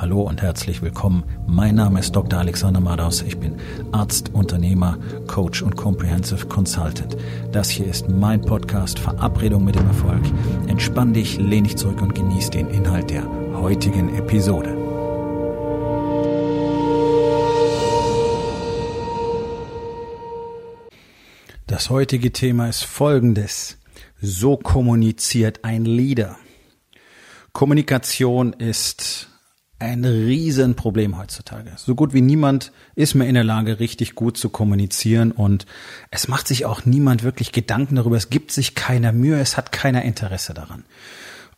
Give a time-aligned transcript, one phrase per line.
[0.00, 1.24] Hallo und herzlich willkommen.
[1.48, 2.38] Mein Name ist Dr.
[2.38, 3.20] Alexander Madaus.
[3.22, 3.56] Ich bin
[3.90, 7.16] Arzt, Unternehmer, Coach und Comprehensive Consultant.
[7.50, 10.22] Das hier ist mein Podcast Verabredung mit dem Erfolg.
[10.68, 13.24] Entspann dich, lehn dich zurück und genieß den Inhalt der
[13.54, 14.76] heutigen Episode.
[21.66, 23.78] Das heutige Thema ist folgendes.
[24.20, 26.36] So kommuniziert ein Leader.
[27.52, 29.27] Kommunikation ist
[29.78, 31.72] ein Riesenproblem heutzutage.
[31.76, 35.66] So gut wie niemand ist mehr in der Lage, richtig gut zu kommunizieren und
[36.10, 38.16] es macht sich auch niemand wirklich Gedanken darüber.
[38.16, 40.84] Es gibt sich keiner Mühe, es hat keiner Interesse daran.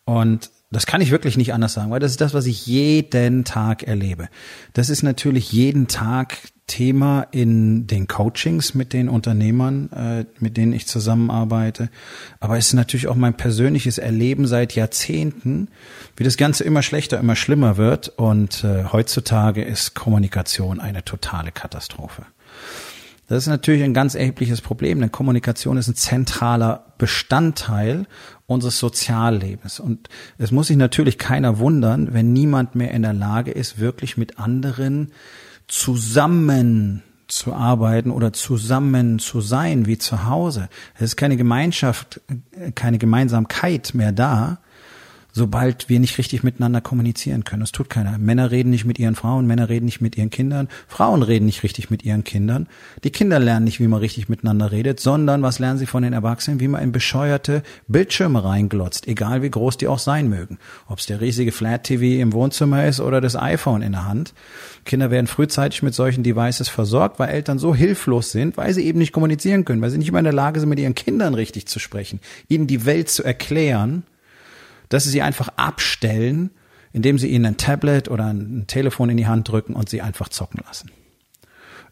[0.05, 3.45] Und das kann ich wirklich nicht anders sagen, weil das ist das, was ich jeden
[3.45, 4.29] Tag erlebe.
[4.73, 6.37] Das ist natürlich jeden Tag
[6.71, 11.91] Thema in den Coachings mit den Unternehmern, äh, mit denen ich zusammenarbeite.
[12.39, 15.67] Aber es ist natürlich auch mein persönliches Erleben seit Jahrzehnten,
[16.17, 18.09] wie das Ganze immer schlechter, immer schlimmer wird.
[18.11, 22.23] Und äh, heutzutage ist Kommunikation eine totale Katastrophe.
[23.27, 28.07] Das ist natürlich ein ganz erhebliches Problem, denn Kommunikation ist ein zentraler Bestandteil
[28.47, 29.81] unseres Soziallebens.
[29.81, 34.17] Und es muss sich natürlich keiner wundern, wenn niemand mehr in der Lage ist, wirklich
[34.17, 35.11] mit anderen
[35.71, 40.69] zusammen zu arbeiten oder zusammen zu sein wie zu Hause.
[40.97, 42.21] Es ist keine Gemeinschaft,
[42.75, 44.59] keine Gemeinsamkeit mehr da,
[45.33, 47.61] sobald wir nicht richtig miteinander kommunizieren können.
[47.61, 48.19] Das tut keiner.
[48.19, 51.63] Männer reden nicht mit ihren Frauen, Männer reden nicht mit ihren Kindern, Frauen reden nicht
[51.63, 52.67] richtig mit ihren Kindern.
[53.05, 56.13] Die Kinder lernen nicht, wie man richtig miteinander redet, sondern was lernen sie von den
[56.13, 60.59] Erwachsenen, wie man in bescheuerte Bildschirme reinglotzt, egal wie groß die auch sein mögen.
[60.89, 64.35] Ob es der riesige Flat TV im Wohnzimmer ist oder das iPhone in der Hand.
[64.85, 68.99] Kinder werden frühzeitig mit solchen Devices versorgt, weil Eltern so hilflos sind, weil sie eben
[68.99, 71.67] nicht kommunizieren können, weil sie nicht mehr in der Lage sind, mit ihren Kindern richtig
[71.67, 74.05] zu sprechen, ihnen die Welt zu erklären
[74.91, 76.51] dass sie sie einfach abstellen,
[76.93, 80.29] indem sie ihnen ein Tablet oder ein Telefon in die Hand drücken und sie einfach
[80.29, 80.91] zocken lassen.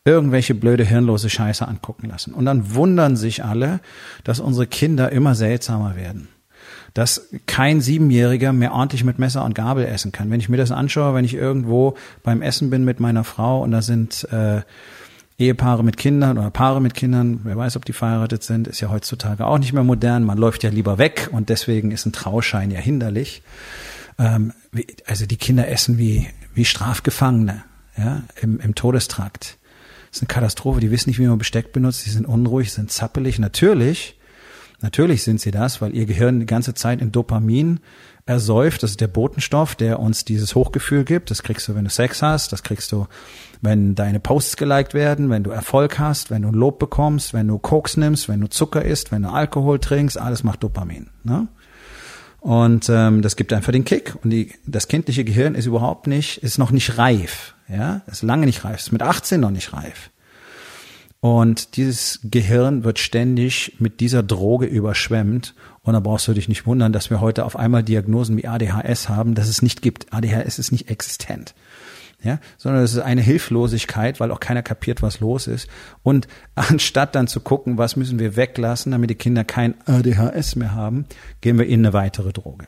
[0.04, 2.34] Irgendwelche blöde, hirnlose Scheiße angucken lassen.
[2.34, 3.80] Und dann wundern sich alle,
[4.24, 6.28] dass unsere Kinder immer seltsamer werden.
[6.94, 10.30] Dass kein Siebenjähriger mehr ordentlich mit Messer und Gabel essen kann.
[10.30, 13.70] Wenn ich mir das anschaue, wenn ich irgendwo beim Essen bin mit meiner Frau und
[13.70, 14.62] da sind äh,
[15.38, 18.90] Ehepaare mit Kindern oder Paare mit Kindern, wer weiß, ob die verheiratet sind, ist ja
[18.90, 20.24] heutzutage auch nicht mehr modern.
[20.24, 23.42] Man läuft ja lieber weg und deswegen ist ein Trauschein ja hinderlich.
[24.18, 24.52] Ähm,
[25.06, 27.62] also die Kinder essen wie, wie Strafgefangene
[27.96, 29.58] ja, im, im Todestrakt.
[30.10, 30.80] Das ist eine Katastrophe.
[30.80, 32.04] Die wissen nicht, wie man Besteck benutzt.
[32.04, 33.38] Die sind unruhig, sind zappelig.
[33.38, 34.17] Natürlich,
[34.80, 37.80] natürlich sind sie das, weil ihr Gehirn die ganze Zeit in Dopamin
[38.26, 38.82] ersäuft.
[38.82, 41.30] Das ist der Botenstoff, der uns dieses Hochgefühl gibt.
[41.30, 42.52] Das kriegst du, wenn du Sex hast.
[42.52, 43.06] Das kriegst du,
[43.62, 47.58] wenn deine Posts geliked werden, wenn du Erfolg hast, wenn du Lob bekommst, wenn du
[47.58, 51.08] Koks nimmst, wenn du Zucker isst, wenn du Alkohol trinkst, alles macht Dopamin.
[51.24, 51.48] Ne?
[52.40, 54.14] Und ähm, das gibt einfach den Kick.
[54.22, 57.54] Und die, das kindliche Gehirn ist überhaupt nicht, ist noch nicht reif.
[57.68, 60.10] Ja, ist lange nicht reif, ist mit 18 noch nicht reif.
[61.20, 65.54] Und dieses Gehirn wird ständig mit dieser Droge überschwemmt.
[65.82, 69.08] Und da brauchst du dich nicht wundern, dass wir heute auf einmal Diagnosen wie ADHS
[69.08, 70.12] haben, dass es nicht gibt.
[70.12, 71.54] ADHS ist nicht existent
[72.22, 75.68] ja, sondern es ist eine Hilflosigkeit, weil auch keiner kapiert, was los ist.
[76.02, 80.74] Und anstatt dann zu gucken, was müssen wir weglassen, damit die Kinder kein ADHS mehr
[80.74, 81.06] haben,
[81.40, 82.66] gehen wir ihnen eine weitere Droge.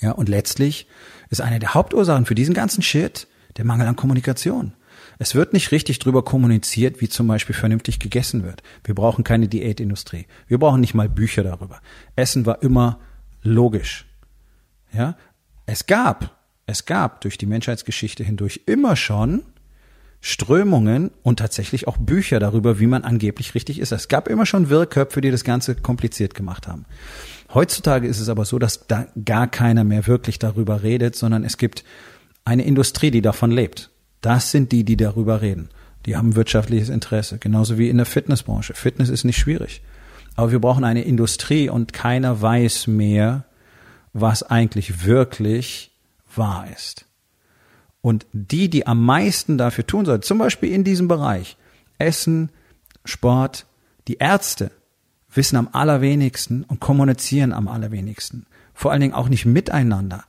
[0.00, 0.86] Ja, und letztlich
[1.30, 4.72] ist eine der Hauptursachen für diesen ganzen Shit der Mangel an Kommunikation.
[5.18, 8.62] Es wird nicht richtig drüber kommuniziert, wie zum Beispiel vernünftig gegessen wird.
[8.84, 10.26] Wir brauchen keine Diätindustrie.
[10.46, 11.80] Wir brauchen nicht mal Bücher darüber.
[12.16, 13.00] Essen war immer
[13.42, 14.06] logisch.
[14.92, 15.16] Ja,
[15.66, 19.42] es gab es gab durch die Menschheitsgeschichte hindurch immer schon
[20.20, 23.90] Strömungen und tatsächlich auch Bücher darüber, wie man angeblich richtig ist.
[23.90, 26.84] Es gab immer schon Wirrköpfe, die das Ganze kompliziert gemacht haben.
[27.54, 31.56] Heutzutage ist es aber so, dass da gar keiner mehr wirklich darüber redet, sondern es
[31.56, 31.84] gibt
[32.44, 33.90] eine Industrie, die davon lebt.
[34.20, 35.68] Das sind die, die darüber reden.
[36.06, 38.74] Die haben wirtschaftliches Interesse, genauso wie in der Fitnessbranche.
[38.74, 39.82] Fitness ist nicht schwierig.
[40.36, 43.44] Aber wir brauchen eine Industrie und keiner weiß mehr,
[44.12, 45.90] was eigentlich wirklich
[46.34, 47.06] wahr ist.
[48.00, 51.56] Und die, die am meisten dafür tun sollten, zum Beispiel in diesem Bereich,
[51.98, 52.50] Essen,
[53.04, 53.66] Sport,
[54.06, 54.70] die Ärzte
[55.34, 58.46] wissen am allerwenigsten und kommunizieren am allerwenigsten.
[58.72, 60.24] Vor allen Dingen auch nicht miteinander.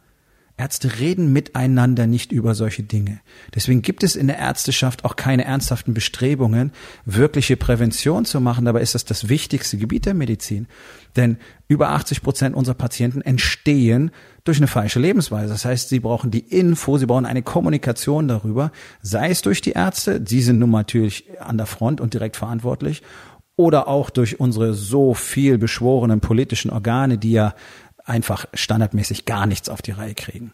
[0.59, 3.21] Ärzte reden miteinander nicht über solche Dinge.
[3.56, 6.73] Deswegen gibt es in der Ärzteschaft auch keine ernsthaften Bestrebungen,
[7.06, 8.65] wirkliche Prävention zu machen.
[8.65, 10.67] Dabei ist das das wichtigste Gebiet der Medizin.
[11.15, 11.38] Denn
[11.69, 14.11] über 80 Prozent unserer Patienten entstehen
[14.44, 15.50] durch eine falsche Lebensweise.
[15.50, 18.71] Das heißt, sie brauchen die Info, sie brauchen eine Kommunikation darüber,
[19.01, 23.01] sei es durch die Ärzte, die sind nun natürlich an der Front und direkt verantwortlich,
[23.56, 27.53] oder auch durch unsere so viel beschworenen politischen Organe, die ja
[28.05, 30.51] einfach standardmäßig gar nichts auf die Reihe kriegen.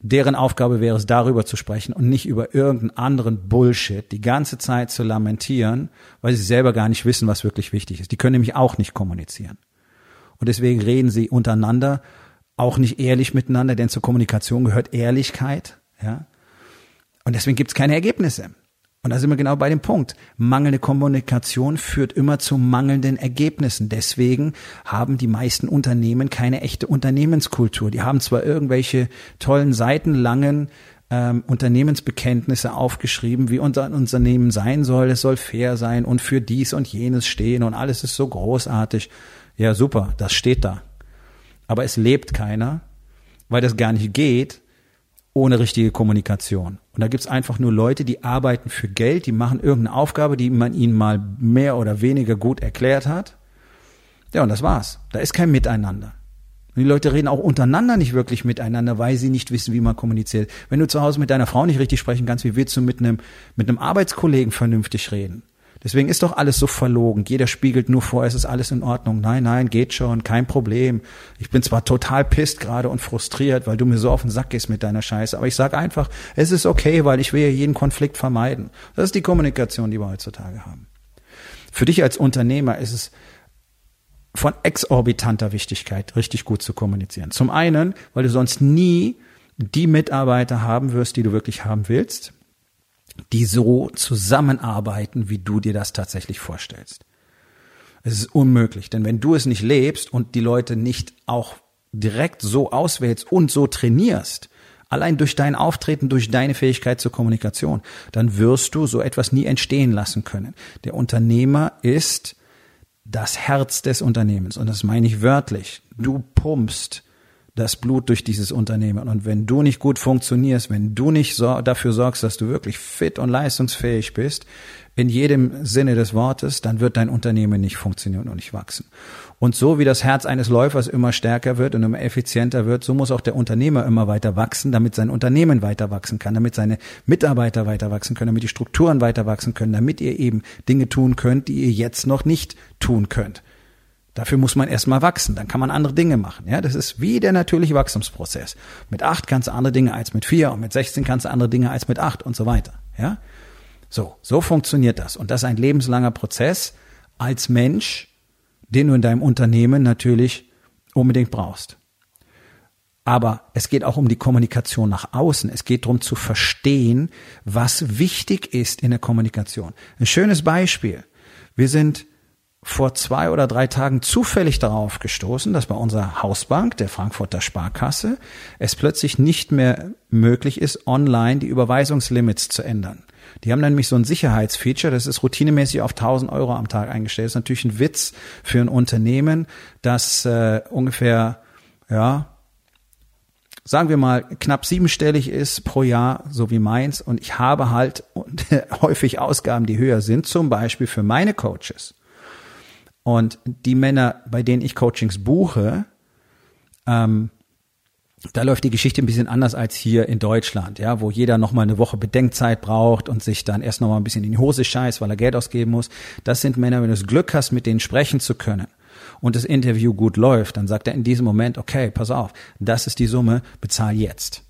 [0.00, 4.56] deren Aufgabe wäre es, darüber zu sprechen und nicht über irgendeinen anderen Bullshit die ganze
[4.58, 5.88] Zeit zu lamentieren,
[6.20, 8.12] weil sie selber gar nicht wissen, was wirklich wichtig ist.
[8.12, 9.58] Die können nämlich auch nicht kommunizieren.
[10.38, 12.00] Und deswegen reden sie untereinander
[12.56, 16.26] auch nicht ehrlich miteinander, denn zur Kommunikation gehört Ehrlichkeit, ja.
[17.24, 18.50] Und deswegen gibt es keine Ergebnisse.
[19.08, 20.16] Und da sind wir genau bei dem Punkt.
[20.36, 23.88] Mangelnde Kommunikation führt immer zu mangelnden Ergebnissen.
[23.88, 24.52] Deswegen
[24.84, 27.90] haben die meisten Unternehmen keine echte Unternehmenskultur.
[27.90, 29.08] Die haben zwar irgendwelche
[29.38, 30.68] tollen seitenlangen
[31.08, 35.08] ähm, Unternehmensbekenntnisse aufgeschrieben, wie unser Unternehmen sein soll.
[35.08, 39.08] Es soll fair sein und für dies und jenes stehen und alles ist so großartig.
[39.56, 40.82] Ja, super, das steht da.
[41.66, 42.82] Aber es lebt keiner,
[43.48, 44.60] weil das gar nicht geht,
[45.38, 46.78] ohne richtige Kommunikation.
[46.92, 50.50] Und da gibt's einfach nur Leute, die arbeiten für Geld, die machen irgendeine Aufgabe, die
[50.50, 53.36] man ihnen mal mehr oder weniger gut erklärt hat.
[54.34, 55.00] Ja, und das war's.
[55.12, 56.12] Da ist kein Miteinander.
[56.74, 59.96] Und die Leute reden auch untereinander nicht wirklich miteinander, weil sie nicht wissen, wie man
[59.96, 60.50] kommuniziert.
[60.68, 63.00] Wenn du zu Hause mit deiner Frau nicht richtig sprechen kannst, wie willst du mit
[63.00, 63.18] einem,
[63.56, 65.42] mit einem Arbeitskollegen vernünftig reden?
[65.84, 67.24] Deswegen ist doch alles so verlogen.
[67.28, 69.20] Jeder spiegelt nur vor, es ist alles in Ordnung.
[69.20, 71.02] Nein, nein, geht schon, kein Problem.
[71.38, 74.50] Ich bin zwar total pisst gerade und frustriert, weil du mir so auf den Sack
[74.50, 77.48] gehst mit deiner Scheiße, aber ich sag einfach, es ist okay, weil ich will ja
[77.48, 78.70] jeden Konflikt vermeiden.
[78.96, 80.88] Das ist die Kommunikation, die wir heutzutage haben.
[81.70, 83.12] Für dich als Unternehmer ist es
[84.34, 87.30] von exorbitanter Wichtigkeit, richtig gut zu kommunizieren.
[87.30, 89.16] Zum einen, weil du sonst nie
[89.56, 92.32] die Mitarbeiter haben wirst, die du wirklich haben willst
[93.32, 97.04] die so zusammenarbeiten, wie du dir das tatsächlich vorstellst.
[98.02, 101.56] Es ist unmöglich, denn wenn du es nicht lebst und die Leute nicht auch
[101.92, 104.48] direkt so auswählst und so trainierst,
[104.88, 107.82] allein durch dein Auftreten, durch deine Fähigkeit zur Kommunikation,
[108.12, 110.54] dann wirst du so etwas nie entstehen lassen können.
[110.84, 112.36] Der Unternehmer ist
[113.04, 115.82] das Herz des Unternehmens und das meine ich wörtlich.
[115.96, 117.02] Du pumpst
[117.58, 119.08] das Blut durch dieses Unternehmen.
[119.08, 123.18] Und wenn du nicht gut funktionierst, wenn du nicht dafür sorgst, dass du wirklich fit
[123.18, 124.46] und leistungsfähig bist,
[124.96, 128.86] in jedem Sinne des Wortes, dann wird dein Unternehmen nicht funktionieren und nicht wachsen.
[129.38, 132.94] Und so wie das Herz eines Läufers immer stärker wird und immer effizienter wird, so
[132.94, 136.78] muss auch der Unternehmer immer weiter wachsen, damit sein Unternehmen weiter wachsen kann, damit seine
[137.06, 141.14] Mitarbeiter weiter wachsen können, damit die Strukturen weiter wachsen können, damit ihr eben Dinge tun
[141.14, 143.44] könnt, die ihr jetzt noch nicht tun könnt.
[144.18, 146.48] Dafür muss man erstmal wachsen, dann kann man andere Dinge machen.
[146.48, 148.56] Ja, das ist wie der natürliche Wachstumsprozess.
[148.90, 151.48] Mit acht kannst du andere Dinge als mit vier und mit 16 kannst du andere
[151.48, 152.72] Dinge als mit acht und so weiter.
[152.98, 153.18] Ja,
[153.88, 155.16] so, so funktioniert das.
[155.16, 156.74] Und das ist ein lebenslanger Prozess
[157.16, 158.08] als Mensch,
[158.62, 160.50] den du in deinem Unternehmen natürlich
[160.94, 161.76] unbedingt brauchst.
[163.04, 165.48] Aber es geht auch um die Kommunikation nach außen.
[165.48, 167.10] Es geht darum zu verstehen,
[167.44, 169.74] was wichtig ist in der Kommunikation.
[170.00, 171.04] Ein schönes Beispiel.
[171.54, 172.07] Wir sind
[172.62, 178.18] vor zwei oder drei Tagen zufällig darauf gestoßen, dass bei unserer Hausbank, der Frankfurter Sparkasse,
[178.58, 183.04] es plötzlich nicht mehr möglich ist, online die Überweisungslimits zu ändern.
[183.44, 187.26] Die haben nämlich so ein Sicherheitsfeature, das ist routinemäßig auf 1000 Euro am Tag eingestellt.
[187.26, 188.12] Das ist natürlich ein Witz
[188.42, 189.46] für ein Unternehmen,
[189.82, 191.42] das äh, ungefähr,
[191.88, 192.34] ja,
[193.64, 197.00] sagen wir mal, knapp siebenstellig ist pro Jahr, so wie meins.
[197.02, 198.02] Und ich habe halt
[198.82, 201.94] häufig Ausgaben, die höher sind, zum Beispiel für meine Coaches.
[203.08, 205.86] Und die Männer, bei denen ich Coachings buche,
[206.86, 207.30] ähm,
[208.34, 211.62] da läuft die Geschichte ein bisschen anders als hier in Deutschland, ja, wo jeder nochmal
[211.62, 215.00] eine Woche Bedenkzeit braucht und sich dann erst nochmal ein bisschen in die Hose scheißt,
[215.00, 215.88] weil er Geld ausgeben muss.
[216.22, 218.66] Das sind Männer, wenn du das Glück hast, mit denen sprechen zu können
[219.22, 222.86] und das Interview gut läuft, dann sagt er in diesem Moment, okay, pass auf, das
[222.86, 224.42] ist die Summe, bezahl jetzt.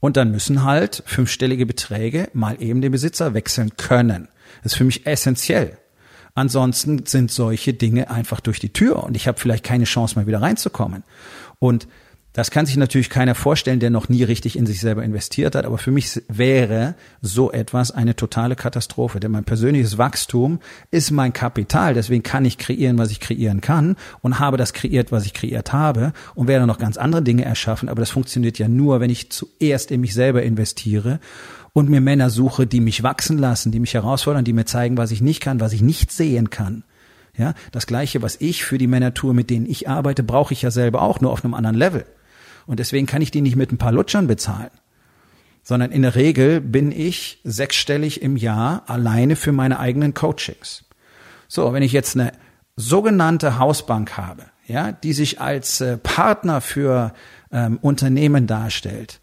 [0.00, 4.26] Und dann müssen halt fünfstellige Beträge mal eben den Besitzer wechseln können.
[4.64, 5.78] Das ist für mich essentiell.
[6.38, 10.28] Ansonsten sind solche Dinge einfach durch die Tür und ich habe vielleicht keine Chance mehr
[10.28, 11.02] wieder reinzukommen.
[11.58, 11.88] Und
[12.32, 15.66] das kann sich natürlich keiner vorstellen, der noch nie richtig in sich selber investiert hat.
[15.66, 19.18] Aber für mich wäre so etwas eine totale Katastrophe.
[19.18, 20.60] Denn mein persönliches Wachstum
[20.92, 21.94] ist mein Kapital.
[21.94, 25.72] Deswegen kann ich kreieren, was ich kreieren kann und habe das kreiert, was ich kreiert
[25.72, 27.88] habe und werde noch ganz andere Dinge erschaffen.
[27.88, 31.18] Aber das funktioniert ja nur, wenn ich zuerst in mich selber investiere
[31.78, 35.12] und mir Männer suche, die mich wachsen lassen, die mich herausfordern, die mir zeigen, was
[35.12, 36.82] ich nicht kann, was ich nicht sehen kann.
[37.36, 40.62] Ja, das gleiche, was ich für die Männer tue, mit denen ich arbeite, brauche ich
[40.62, 42.04] ja selber auch, nur auf einem anderen Level.
[42.66, 44.72] Und deswegen kann ich die nicht mit ein paar Lutschern bezahlen.
[45.62, 50.82] Sondern in der Regel bin ich sechsstellig im Jahr alleine für meine eigenen Coachings.
[51.46, 52.32] So, wenn ich jetzt eine
[52.74, 57.12] sogenannte Hausbank habe, ja, die sich als äh, Partner für
[57.52, 59.20] ähm, Unternehmen darstellt,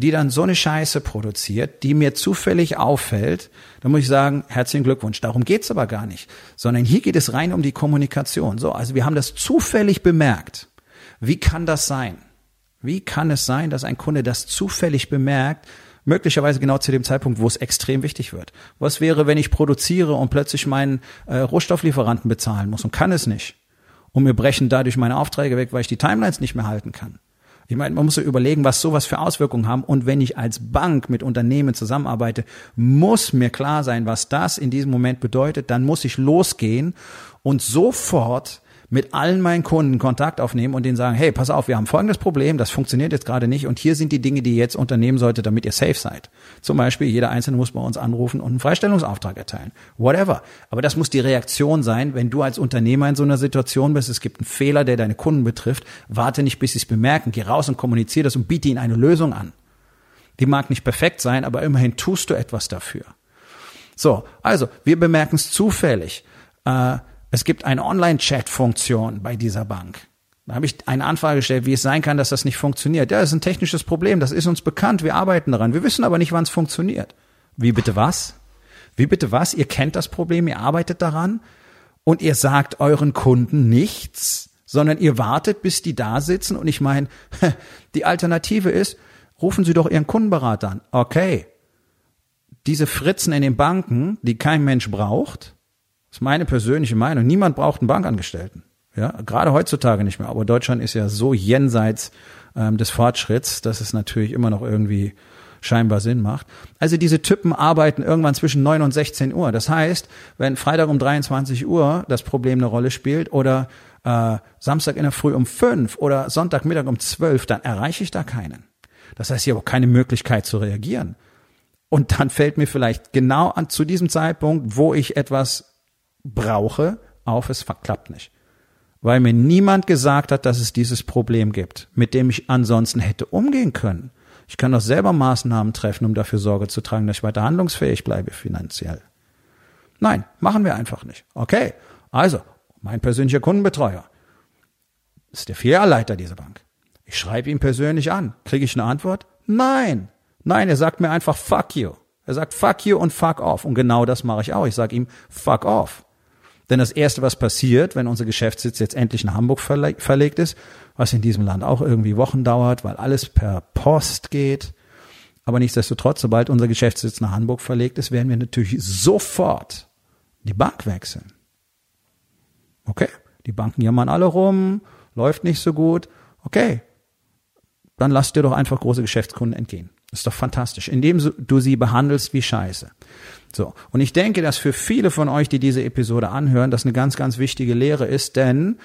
[0.00, 4.84] die dann so eine Scheiße produziert, die mir zufällig auffällt, dann muss ich sagen, herzlichen
[4.84, 5.20] Glückwunsch.
[5.20, 6.30] Darum geht's aber gar nicht.
[6.56, 8.58] Sondern hier geht es rein um die Kommunikation.
[8.58, 10.68] So, also wir haben das zufällig bemerkt.
[11.20, 12.18] Wie kann das sein?
[12.80, 15.68] Wie kann es sein, dass ein Kunde das zufällig bemerkt,
[16.06, 18.52] möglicherweise genau zu dem Zeitpunkt, wo es extrem wichtig wird?
[18.78, 23.26] Was wäre, wenn ich produziere und plötzlich meinen äh, Rohstofflieferanten bezahlen muss und kann es
[23.26, 23.56] nicht?
[24.12, 27.18] Und mir brechen dadurch meine Aufträge weg, weil ich die Timelines nicht mehr halten kann.
[27.70, 29.84] Ich meine, man muss ja überlegen, was sowas für Auswirkungen haben.
[29.84, 34.70] Und wenn ich als Bank mit Unternehmen zusammenarbeite, muss mir klar sein, was das in
[34.70, 35.70] diesem Moment bedeutet.
[35.70, 36.94] Dann muss ich losgehen
[37.44, 41.76] und sofort mit allen meinen Kunden Kontakt aufnehmen und denen sagen, hey, pass auf, wir
[41.76, 44.58] haben folgendes Problem, das funktioniert jetzt gerade nicht und hier sind die Dinge, die ihr
[44.58, 46.28] jetzt unternehmen solltet, damit ihr safe seid.
[46.60, 49.70] Zum Beispiel, jeder Einzelne muss bei uns anrufen und einen Freistellungsauftrag erteilen.
[49.96, 50.42] Whatever.
[50.70, 54.08] Aber das muss die Reaktion sein, wenn du als Unternehmer in so einer Situation bist,
[54.08, 57.42] es gibt einen Fehler, der deine Kunden betrifft, warte nicht, bis sie es bemerken, geh
[57.42, 59.52] raus und kommuniziere das und biete ihnen eine Lösung an.
[60.40, 63.04] Die mag nicht perfekt sein, aber immerhin tust du etwas dafür.
[63.94, 66.24] So, also, wir bemerken es zufällig.
[66.64, 66.96] Äh,
[67.30, 69.98] es gibt eine Online-Chat-Funktion bei dieser Bank.
[70.46, 73.10] Da habe ich eine Anfrage gestellt, wie es sein kann, dass das nicht funktioniert.
[73.10, 75.74] Ja, das ist ein technisches Problem, das ist uns bekannt, wir arbeiten daran.
[75.74, 77.14] Wir wissen aber nicht, wann es funktioniert.
[77.56, 78.34] Wie bitte was?
[78.96, 79.54] Wie bitte was?
[79.54, 81.40] Ihr kennt das Problem, ihr arbeitet daran
[82.02, 86.80] und ihr sagt euren Kunden nichts, sondern ihr wartet, bis die da sitzen und ich
[86.80, 87.08] meine,
[87.94, 88.96] die Alternative ist,
[89.40, 90.80] rufen Sie doch Ihren Kundenberater an.
[90.90, 91.46] Okay.
[92.66, 95.54] Diese Fritzen in den Banken, die kein Mensch braucht,
[96.10, 97.26] das ist meine persönliche Meinung.
[97.26, 98.64] Niemand braucht einen Bankangestellten.
[98.96, 100.28] Ja, gerade heutzutage nicht mehr.
[100.28, 102.10] Aber Deutschland ist ja so jenseits
[102.56, 105.14] ähm, des Fortschritts, dass es natürlich immer noch irgendwie
[105.60, 106.46] scheinbar Sinn macht.
[106.78, 109.52] Also diese Typen arbeiten irgendwann zwischen 9 und 16 Uhr.
[109.52, 113.68] Das heißt, wenn Freitag um 23 Uhr das Problem eine Rolle spielt oder
[114.04, 118.24] äh, Samstag in der Früh um 5 oder Sonntagmittag um 12, dann erreiche ich da
[118.24, 118.64] keinen.
[119.16, 121.16] Das heißt, ich habe auch keine Möglichkeit zu reagieren.
[121.88, 125.69] Und dann fällt mir vielleicht genau an zu diesem Zeitpunkt, wo ich etwas
[126.24, 128.30] brauche, auf, es klappt nicht.
[129.02, 133.26] Weil mir niemand gesagt hat, dass es dieses Problem gibt, mit dem ich ansonsten hätte
[133.26, 134.10] umgehen können.
[134.46, 138.04] Ich kann doch selber Maßnahmen treffen, um dafür Sorge zu tragen, dass ich weiter handlungsfähig
[138.04, 139.00] bleibe finanziell.
[140.00, 141.24] Nein, machen wir einfach nicht.
[141.34, 141.74] Okay,
[142.10, 142.40] also,
[142.82, 144.04] mein persönlicher Kundenbetreuer
[145.30, 146.62] ist der Filialleiter dieser Bank.
[147.04, 148.34] Ich schreibe ihn persönlich an.
[148.44, 149.26] Kriege ich eine Antwort?
[149.46, 150.08] Nein.
[150.42, 151.92] Nein, er sagt mir einfach fuck you.
[152.24, 153.64] Er sagt fuck you und fuck off.
[153.64, 154.66] Und genau das mache ich auch.
[154.66, 156.04] Ich sage ihm fuck off.
[156.70, 160.56] Denn das Erste, was passiert, wenn unser Geschäftssitz jetzt endlich in Hamburg verlegt ist,
[160.96, 164.72] was in diesem Land auch irgendwie Wochen dauert, weil alles per Post geht,
[165.44, 169.88] aber nichtsdestotrotz, sobald unser Geschäftssitz nach Hamburg verlegt ist, werden wir natürlich sofort
[170.44, 171.32] die Bank wechseln.
[172.84, 173.08] Okay,
[173.46, 174.82] die Banken jammern alle rum,
[175.16, 176.08] läuft nicht so gut.
[176.44, 176.82] Okay,
[177.96, 179.90] dann lass dir doch einfach große Geschäftskunden entgehen.
[180.12, 182.90] Ist doch fantastisch, indem du sie behandelst wie Scheiße.
[183.54, 183.74] So.
[183.90, 187.16] Und ich denke, dass für viele von euch, die diese Episode anhören, das eine ganz,
[187.16, 188.76] ganz wichtige Lehre ist, denn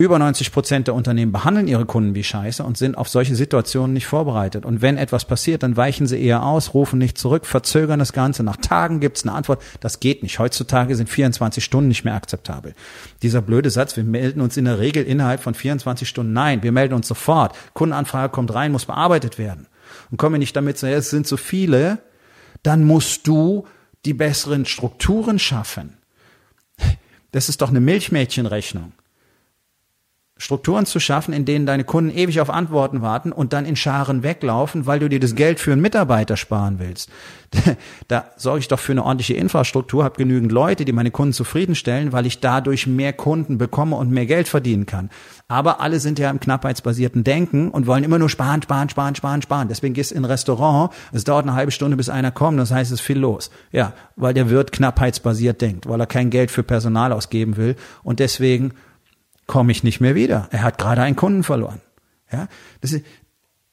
[0.00, 3.94] über 90 Prozent der Unternehmen behandeln ihre Kunden wie Scheiße und sind auf solche Situationen
[3.94, 4.64] nicht vorbereitet.
[4.64, 8.44] Und wenn etwas passiert, dann weichen sie eher aus, rufen nicht zurück, verzögern das Ganze.
[8.44, 9.60] Nach Tagen gibt es eine Antwort.
[9.80, 10.38] Das geht nicht.
[10.38, 12.74] Heutzutage sind 24 Stunden nicht mehr akzeptabel.
[13.22, 16.32] Dieser blöde Satz, wir melden uns in der Regel innerhalb von 24 Stunden.
[16.32, 17.56] Nein, wir melden uns sofort.
[17.74, 19.66] Kundenanfrage kommt rein, muss bearbeitet werden.
[20.10, 21.98] Und komme nicht damit, es sind so viele,
[22.62, 23.66] dann musst du
[24.04, 25.96] die besseren Strukturen schaffen.
[27.32, 28.92] Das ist doch eine Milchmädchenrechnung.
[30.38, 34.22] Strukturen zu schaffen, in denen deine Kunden ewig auf Antworten warten und dann in Scharen
[34.22, 37.10] weglaufen, weil du dir das Geld für einen Mitarbeiter sparen willst.
[38.08, 42.12] Da sorge ich doch für eine ordentliche Infrastruktur, habe genügend Leute, die meine Kunden zufriedenstellen,
[42.12, 45.10] weil ich dadurch mehr Kunden bekomme und mehr Geld verdienen kann.
[45.46, 49.42] Aber alle sind ja im knappheitsbasierten Denken und wollen immer nur sparen, sparen, sparen, sparen,
[49.42, 49.68] sparen.
[49.68, 52.70] Deswegen gehst du in ein Restaurant, es dauert eine halbe Stunde, bis einer kommt, das
[52.70, 53.50] heißt, es ist viel los.
[53.72, 58.20] Ja, weil der Wirt knappheitsbasiert denkt, weil er kein Geld für Personal ausgeben will und
[58.20, 58.72] deswegen
[59.48, 60.46] komme ich nicht mehr wieder.
[60.52, 61.80] Er hat gerade einen Kunden verloren.
[62.30, 62.46] Ja,
[62.82, 63.04] das, ist,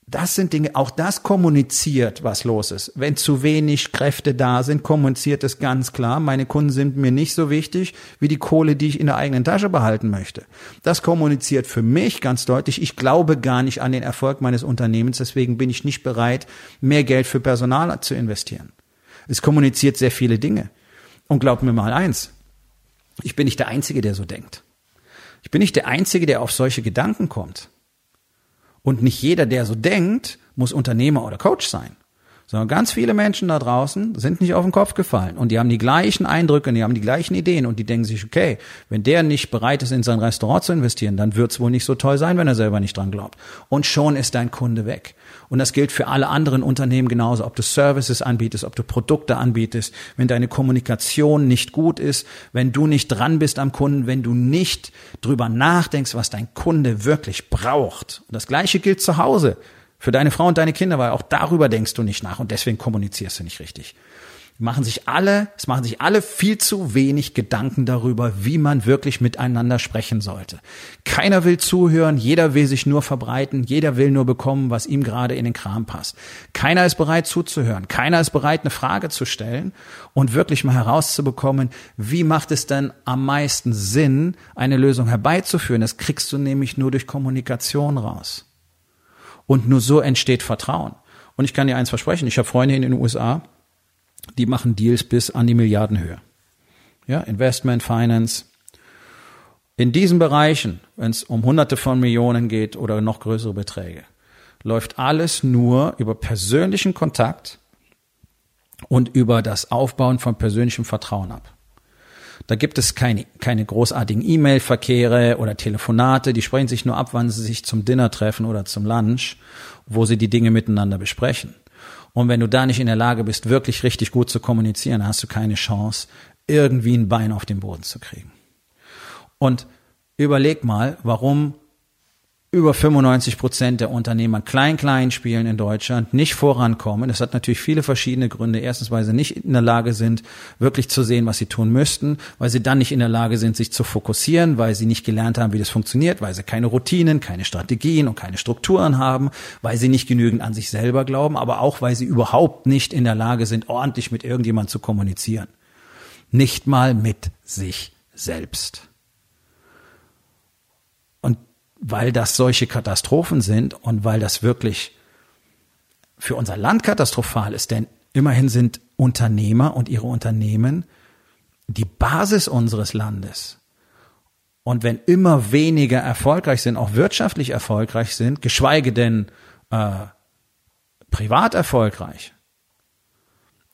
[0.07, 2.93] das sind Dinge, auch das kommuniziert, was los ist.
[2.95, 6.21] Wenn zu wenig Kräfte da sind, kommuniziert es ganz klar.
[6.21, 9.43] Meine Kunden sind mir nicht so wichtig wie die Kohle, die ich in der eigenen
[9.43, 10.45] Tasche behalten möchte.
[10.83, 12.81] Das kommuniziert für mich ganz deutlich.
[12.81, 15.17] Ich glaube gar nicht an den Erfolg meines Unternehmens.
[15.17, 16.47] Deswegen bin ich nicht bereit,
[16.79, 18.71] mehr Geld für Personal zu investieren.
[19.27, 20.69] Es kommuniziert sehr viele Dinge.
[21.27, 22.31] Und glaub mir mal eins.
[23.23, 24.64] Ich bin nicht der Einzige, der so denkt.
[25.45, 27.69] Ich bin nicht der Einzige, der auf solche Gedanken kommt.
[28.81, 31.95] Und nicht jeder, der so denkt, muss Unternehmer oder Coach sein,
[32.47, 35.69] sondern ganz viele Menschen da draußen sind nicht auf den Kopf gefallen und die haben
[35.69, 38.57] die gleichen Eindrücke, die haben die gleichen Ideen und die denken sich, okay,
[38.89, 41.95] wenn der nicht bereit ist, in sein Restaurant zu investieren, dann wird's wohl nicht so
[41.95, 43.37] toll sein, wenn er selber nicht dran glaubt.
[43.69, 45.15] Und schon ist dein Kunde weg.
[45.49, 49.37] Und das gilt für alle anderen Unternehmen genauso, ob du Services anbietest, ob du Produkte
[49.37, 54.23] anbietest, wenn deine Kommunikation nicht gut ist, wenn du nicht dran bist am Kunden, wenn
[54.23, 58.23] du nicht drüber nachdenkst, was dein Kunde wirklich braucht.
[58.27, 59.57] Und das Gleiche gilt zu Hause.
[59.99, 62.77] Für deine Frau und deine Kinder, weil auch darüber denkst du nicht nach und deswegen
[62.77, 63.95] kommunizierst du nicht richtig
[64.57, 69.19] machen sich alle, es machen sich alle viel zu wenig Gedanken darüber, wie man wirklich
[69.19, 70.59] miteinander sprechen sollte.
[71.03, 75.35] Keiner will zuhören, jeder will sich nur verbreiten, jeder will nur bekommen, was ihm gerade
[75.35, 76.15] in den Kram passt.
[76.53, 79.73] Keiner ist bereit zuzuhören, keiner ist bereit, eine Frage zu stellen
[80.13, 85.81] und wirklich mal herauszubekommen, wie macht es denn am meisten Sinn, eine Lösung herbeizuführen.
[85.81, 88.45] Das kriegst du nämlich nur durch Kommunikation raus.
[89.47, 90.95] Und nur so entsteht Vertrauen.
[91.35, 93.41] Und ich kann dir eins versprechen, ich habe Freunde in den USA,
[94.37, 96.19] die machen Deals bis an die Milliardenhöhe.
[97.07, 98.45] Ja, Investment, Finance.
[99.77, 104.03] In diesen Bereichen, wenn es um hunderte von Millionen geht oder noch größere Beträge,
[104.63, 107.59] läuft alles nur über persönlichen Kontakt
[108.87, 111.54] und über das Aufbauen von persönlichem Vertrauen ab.
[112.47, 117.29] Da gibt es keine, keine großartigen E-Mail-Verkehre oder Telefonate, die sprechen sich nur ab, wann
[117.29, 119.37] sie sich zum Dinner treffen oder zum Lunch,
[119.85, 121.55] wo sie die Dinge miteinander besprechen.
[122.13, 125.21] Und wenn du da nicht in der Lage bist, wirklich richtig gut zu kommunizieren, hast
[125.21, 126.07] du keine Chance,
[126.47, 128.31] irgendwie ein Bein auf den Boden zu kriegen.
[129.37, 129.67] Und
[130.17, 131.55] überleg mal, warum
[132.55, 137.09] über 95 Prozent der Unternehmer klein-klein spielen in Deutschland, nicht vorankommen.
[137.09, 138.59] Das hat natürlich viele verschiedene Gründe.
[138.59, 140.23] Erstens, weil sie nicht in der Lage sind,
[140.57, 143.57] wirklich zu sehen, was sie tun müssten, weil sie dann nicht in der Lage sind,
[143.57, 147.19] sich zu fokussieren, weil sie nicht gelernt haben, wie das funktioniert, weil sie keine Routinen,
[147.19, 149.31] keine Strategien und keine Strukturen haben,
[149.61, 153.03] weil sie nicht genügend an sich selber glauben, aber auch, weil sie überhaupt nicht in
[153.03, 155.49] der Lage sind, ordentlich mit irgendjemand zu kommunizieren.
[156.31, 158.87] Nicht mal mit sich selbst
[161.87, 164.95] weil das solche Katastrophen sind und weil das wirklich
[166.17, 170.85] für unser Land katastrophal ist, denn immerhin sind Unternehmer und ihre Unternehmen
[171.67, 173.59] die Basis unseres Landes.
[174.63, 179.27] Und wenn immer weniger erfolgreich sind, auch wirtschaftlich erfolgreich sind, geschweige denn
[179.69, 180.07] äh,
[181.11, 182.33] privat erfolgreich,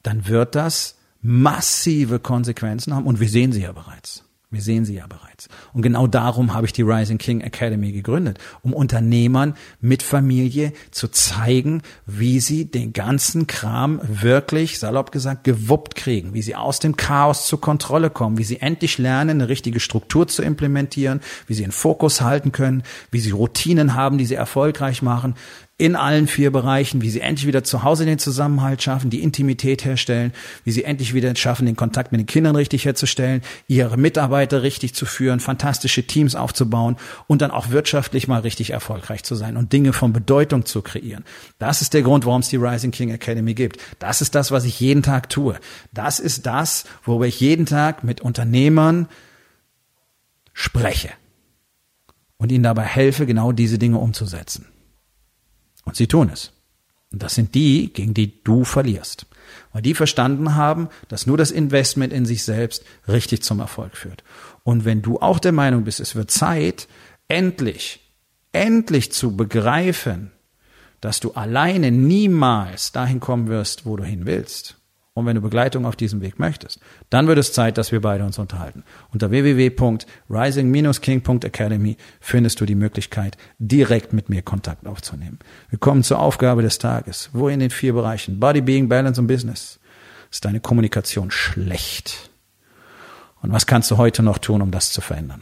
[0.04, 4.26] dann wird das massive Konsequenzen haben und wir sehen sie ja bereits.
[4.52, 5.48] Wir sehen sie ja bereits.
[5.72, 11.08] Und genau darum habe ich die Rising King Academy gegründet, um Unternehmern mit Familie zu
[11.08, 16.98] zeigen, wie sie den ganzen Kram wirklich, salopp gesagt, gewuppt kriegen, wie sie aus dem
[16.98, 21.64] Chaos zur Kontrolle kommen, wie sie endlich lernen, eine richtige Struktur zu implementieren, wie sie
[21.64, 25.36] einen Fokus halten können, wie sie Routinen haben, die sie erfolgreich machen,
[25.82, 29.84] in allen vier Bereichen, wie sie endlich wieder zu Hause den Zusammenhalt schaffen, die Intimität
[29.84, 30.32] herstellen,
[30.64, 34.94] wie sie endlich wieder schaffen, den Kontakt mit den Kindern richtig herzustellen, ihre Mitarbeiter richtig
[34.94, 39.74] zu führen, fantastische Teams aufzubauen und dann auch wirtschaftlich mal richtig erfolgreich zu sein und
[39.74, 41.24] Dinge von Bedeutung zu kreieren.
[41.58, 43.80] Das ist der Grund, warum es die Rising King Academy gibt.
[43.98, 45.56] Das ist das, was ich jeden Tag tue.
[45.92, 49.08] Das ist das, worüber ich jeden Tag mit Unternehmern
[50.54, 51.10] spreche
[52.38, 54.71] und ihnen dabei helfe, genau diese Dinge umzusetzen.
[55.84, 56.52] Und sie tun es.
[57.12, 59.26] Und das sind die, gegen die du verlierst.
[59.74, 64.24] Weil die verstanden haben, dass nur das Investment in sich selbst richtig zum Erfolg führt.
[64.64, 66.88] Und wenn du auch der Meinung bist, es wird Zeit,
[67.28, 68.00] endlich,
[68.52, 70.32] endlich zu begreifen,
[71.02, 74.78] dass du alleine niemals dahin kommen wirst, wo du hin willst,
[75.14, 78.24] und wenn du Begleitung auf diesem Weg möchtest, dann wird es Zeit, dass wir beide
[78.24, 78.86] uns unterhalten.
[79.12, 85.40] Unter www.rising-king.academy findest du die Möglichkeit, direkt mit mir Kontakt aufzunehmen.
[85.70, 87.30] Wir kommen zur Aufgabe des Tages.
[87.34, 89.82] Wo in den vier Bereichen Body, Being, Balance und Business
[90.32, 92.30] ist deine Kommunikation schlecht?
[93.42, 95.42] Und was kannst du heute noch tun, um das zu verändern?